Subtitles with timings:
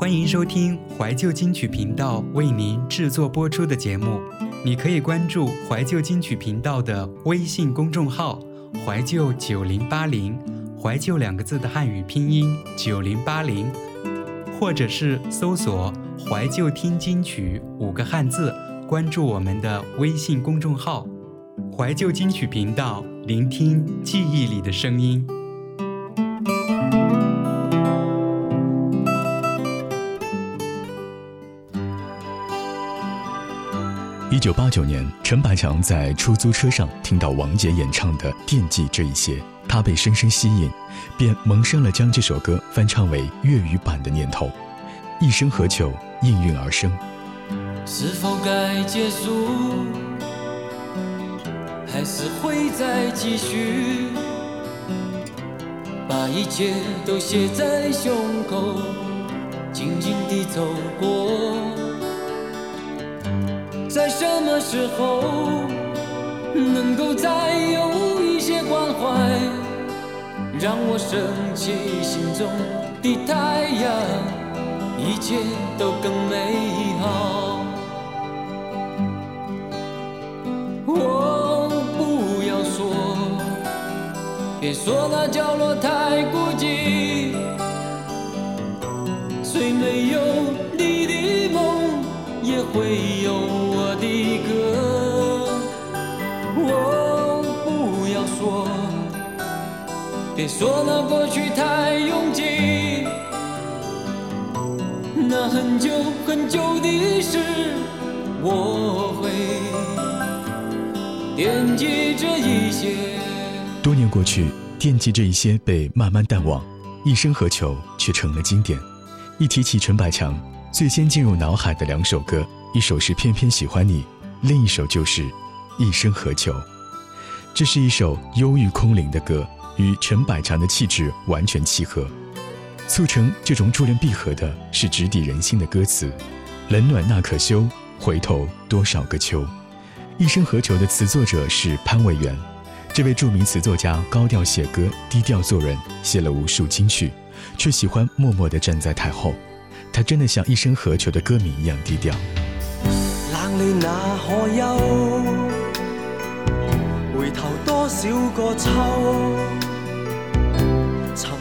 [0.00, 4.18] 欢迎收听怀旧金曲频道为您制作播出的节目。
[4.64, 8.40] 你可以关注怀旧金曲频道的微信公众号
[8.82, 10.34] “怀旧九零八零
[10.74, 13.70] ”，“怀旧”两个字的汉语拼音“九零八零”，
[14.58, 15.92] 或者是搜索
[16.24, 18.54] “怀旧听金曲”五个汉字，
[18.88, 21.06] 关注我们的微信公众号
[21.76, 25.26] “怀旧金曲频道”，聆听记忆里的声音。
[34.32, 39.34] 一九八九年，陈百强在出租车上听到王杰演唱的《惦记这一些》，
[39.68, 40.70] 他被深深吸引，
[41.18, 44.46] 便萌生了将这首歌翻唱为粤语版的念头，
[45.20, 45.90] 《一生何求》
[46.22, 46.92] 应运而生。
[47.84, 49.48] 是否该结束，
[51.92, 54.10] 还是会再继续？
[56.08, 56.72] 把一切
[57.04, 58.14] 都写在胸
[58.48, 58.76] 口，
[59.72, 60.64] 静静地走
[61.00, 61.69] 过。
[63.90, 65.20] 在什么时候
[66.54, 69.18] 能够再有一些关怀，
[70.60, 71.20] 让我升
[71.56, 72.46] 起心中
[73.02, 73.92] 的太阳，
[74.96, 75.34] 一切
[75.76, 76.54] 都更美
[77.00, 77.66] 好。
[80.86, 82.94] 我不要说，
[84.60, 87.34] 别说那角落太孤寂，
[89.42, 90.20] 虽没有
[90.78, 92.02] 你的梦，
[92.44, 93.19] 也会。
[100.48, 103.04] 说那那过去太拥挤，
[105.28, 105.90] 很很久
[106.48, 107.38] 久的事，
[108.40, 109.30] 我会
[111.36, 113.18] 惦记着一些。
[113.82, 116.62] 多年过去，惦记着一些被慢慢淡忘。
[117.04, 118.78] 一生何求，却成了经典。
[119.38, 120.38] 一提起陈百强，
[120.70, 124.02] 最先进入脑海的两首歌，一首是《偏偏喜欢你》，
[124.42, 125.22] 另一首就是
[125.78, 126.52] 《一生何求》。
[127.54, 129.46] 这是一首忧郁空灵的歌。
[129.80, 132.06] 与陈百祥的气质完全契合，
[132.86, 136.12] 促成这种珠联璧合的是直抵人心的歌词。
[136.68, 137.66] 冷暖那可休，
[137.98, 139.44] 回头多少个秋？
[140.18, 142.36] 一生何求的词作者是潘伟元，
[142.92, 147.10] 这位著名词作家高调写歌，低调做人，写了无数金曲，
[147.56, 149.34] 却喜欢默默的站在台后。
[149.92, 152.14] 他真的像一生何求的歌迷一样低调。
[153.32, 154.76] 冷暖那可休，
[157.18, 159.59] 回头多少个秋？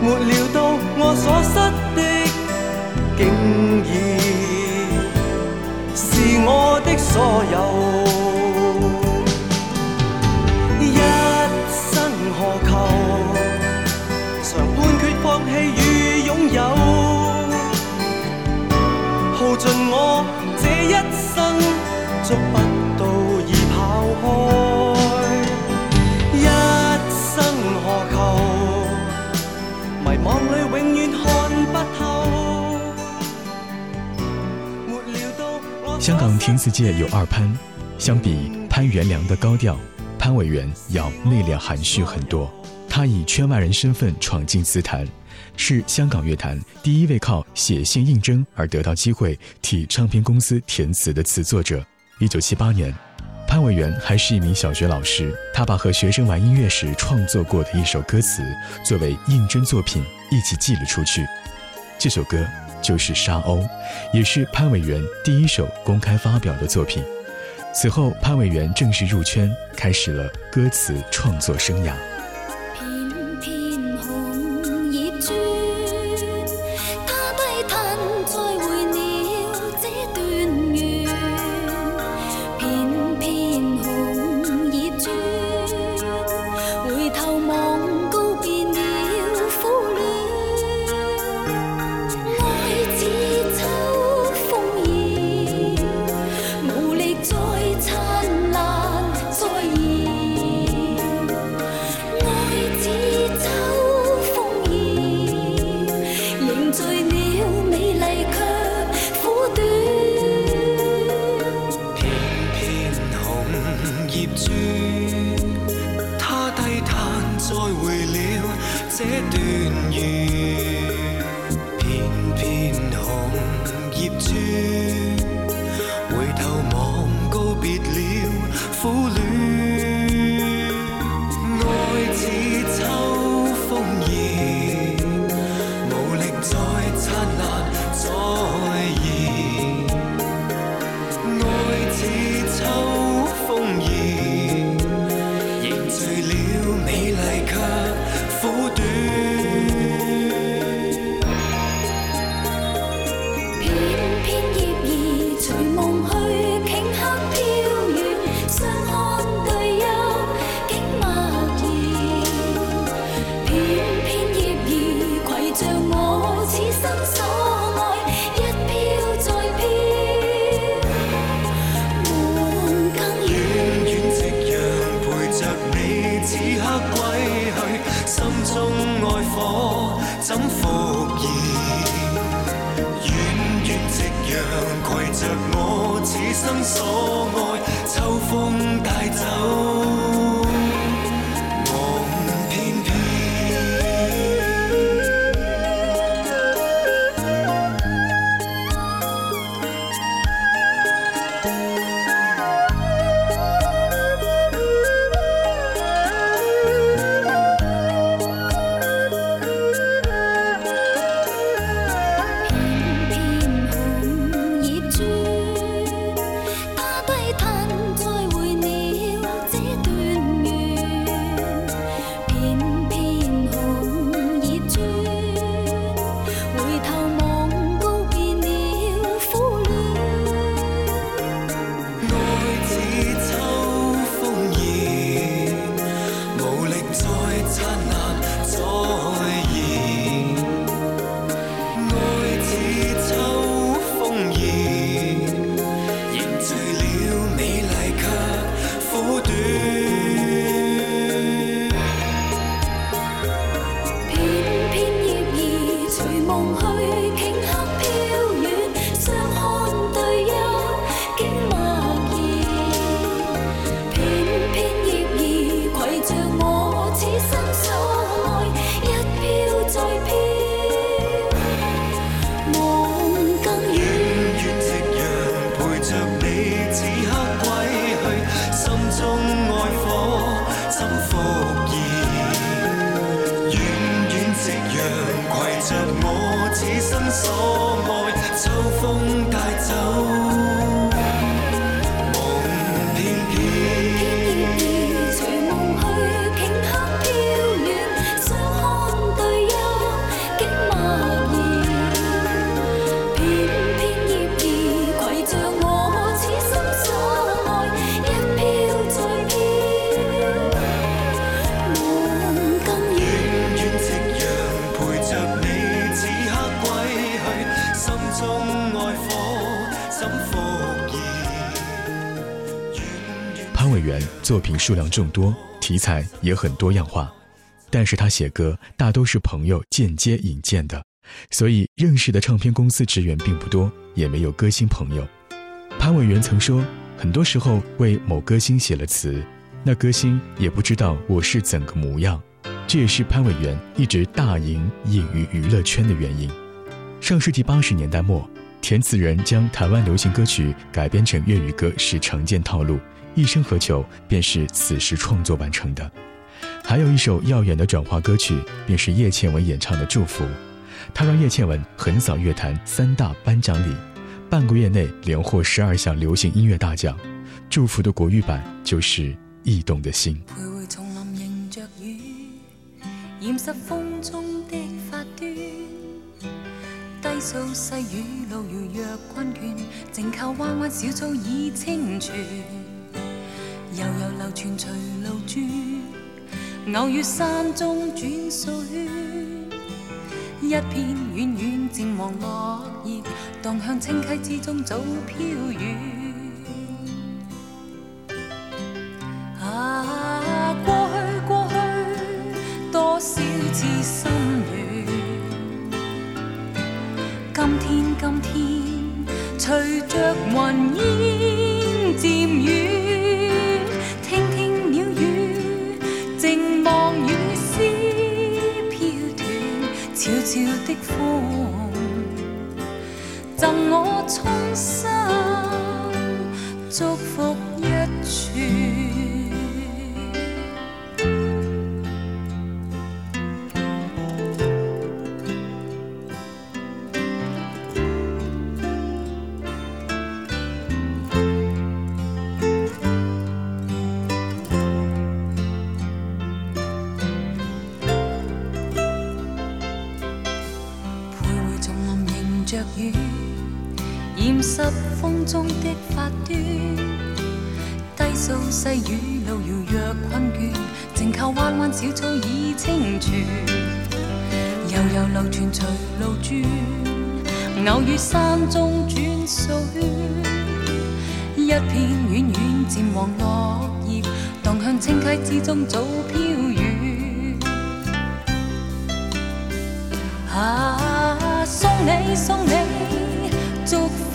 [0.00, 1.56] 沒料到我所失
[1.96, 3.26] 的，竟
[3.84, 4.18] 已
[5.94, 8.05] 是我的所有。
[22.28, 23.06] 不不到
[23.42, 23.76] 已开，
[26.34, 26.44] 一
[27.08, 27.44] 生
[27.84, 28.88] 何求？
[30.04, 32.24] 迷里永远看透。
[36.00, 37.56] 香港填词界有二潘，
[37.96, 39.78] 相比潘元良的高调，
[40.18, 42.50] 潘委员要内敛含蓄很多。
[42.88, 45.06] 他以圈外人身份闯进词坛，
[45.56, 51.84] 是香港乐坛第一位靠写信应征而得到机会替唱片公司填词的词作者。
[52.18, 52.94] 一九七八年，
[53.46, 58.42] 潘伟元还是一名小学老师，他把和学生玩音乐时创作过的一首歌词
[58.82, 61.26] 作为应征作品一起寄了出去。
[61.98, 62.38] 这首歌
[62.80, 63.60] 就是《沙鸥》，
[64.14, 67.04] 也是潘伟元第一首公开发表的作品。
[67.74, 71.92] 此后，潘伟元正式入圈，开始了歌词创作生涯。
[118.98, 120.02] 这段缘，
[121.78, 122.02] 片
[122.34, 123.30] 片红
[123.94, 124.75] 叶转。
[324.58, 327.12] 数量众多，题材也很多样化，
[327.70, 330.82] 但是他写歌大都是朋友间接引荐的，
[331.30, 335.06] 所以认识的唱片公司职员并不多，也没有歌星朋友。
[335.78, 336.64] 潘伟元曾说，
[336.96, 339.22] 很多时候为某歌星写了词，
[339.62, 342.20] 那歌星也不知道我是怎个模样，
[342.66, 346.30] 这也是潘伟元一直大隐隐于娱乐圈的原因。
[347.00, 348.28] 上世纪八十年代末，
[348.62, 352.78] 填词人将台湾流行歌曲改编成粤语歌是常见套路。
[353.16, 355.90] 一生何求便是此时创作完成的
[356.62, 360.24] 还有一首耀眼的转化歌曲便是叶倩文演唱的祝福
[360.94, 363.74] 她让叶倩文横扫乐坛三大颁奖礼
[364.28, 366.96] 半个月内连获十二项流行音乐大奖
[367.48, 371.98] 祝福的国语版就是驿动的心徘徊丛林迎着雨
[373.22, 374.58] 染湿风中的
[374.90, 375.34] 发端
[377.14, 379.56] 低诉细雨路如若困倦
[379.90, 382.65] 静靠湾湾小草已清泉
[384.36, 384.70] 全随
[385.02, 388.52] 路转，偶遇山中转水，
[390.42, 393.00] 一片远远渐望落叶，
[393.42, 394.76] 荡向清溪之中早
[395.06, 396.05] 飘远。
[455.26, 456.40] 中的发端，
[457.96, 460.52] 低诉细雨路遥若困倦，
[460.94, 463.24] 静靠弯弯小草倚清泉，
[464.68, 465.64] 悠悠流泉随
[466.00, 470.26] 路转，偶遇山中转数圈。
[471.36, 474.02] 一片软软渐黄落叶，
[474.44, 475.80] 荡向青溪之中早
[476.12, 477.36] 飘远。
[480.32, 482.52] 啊，送你送你。
[483.66, 484.05] 祝福。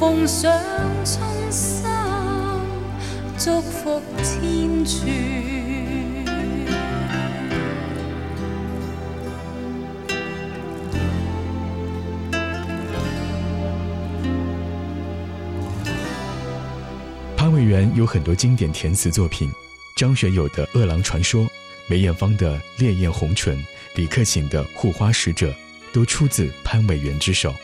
[0.00, 0.50] 奉上
[1.04, 1.20] 心
[3.36, 4.00] 祝福
[17.36, 19.50] 潘伟元有很多经典填词作品，
[19.98, 21.44] 张学友的《饿狼传说》，
[21.88, 23.54] 梅艳芳的《烈焰红唇》，
[23.96, 25.50] 李克勤的《护花使者》，
[25.94, 27.54] 都出自潘伟元之手。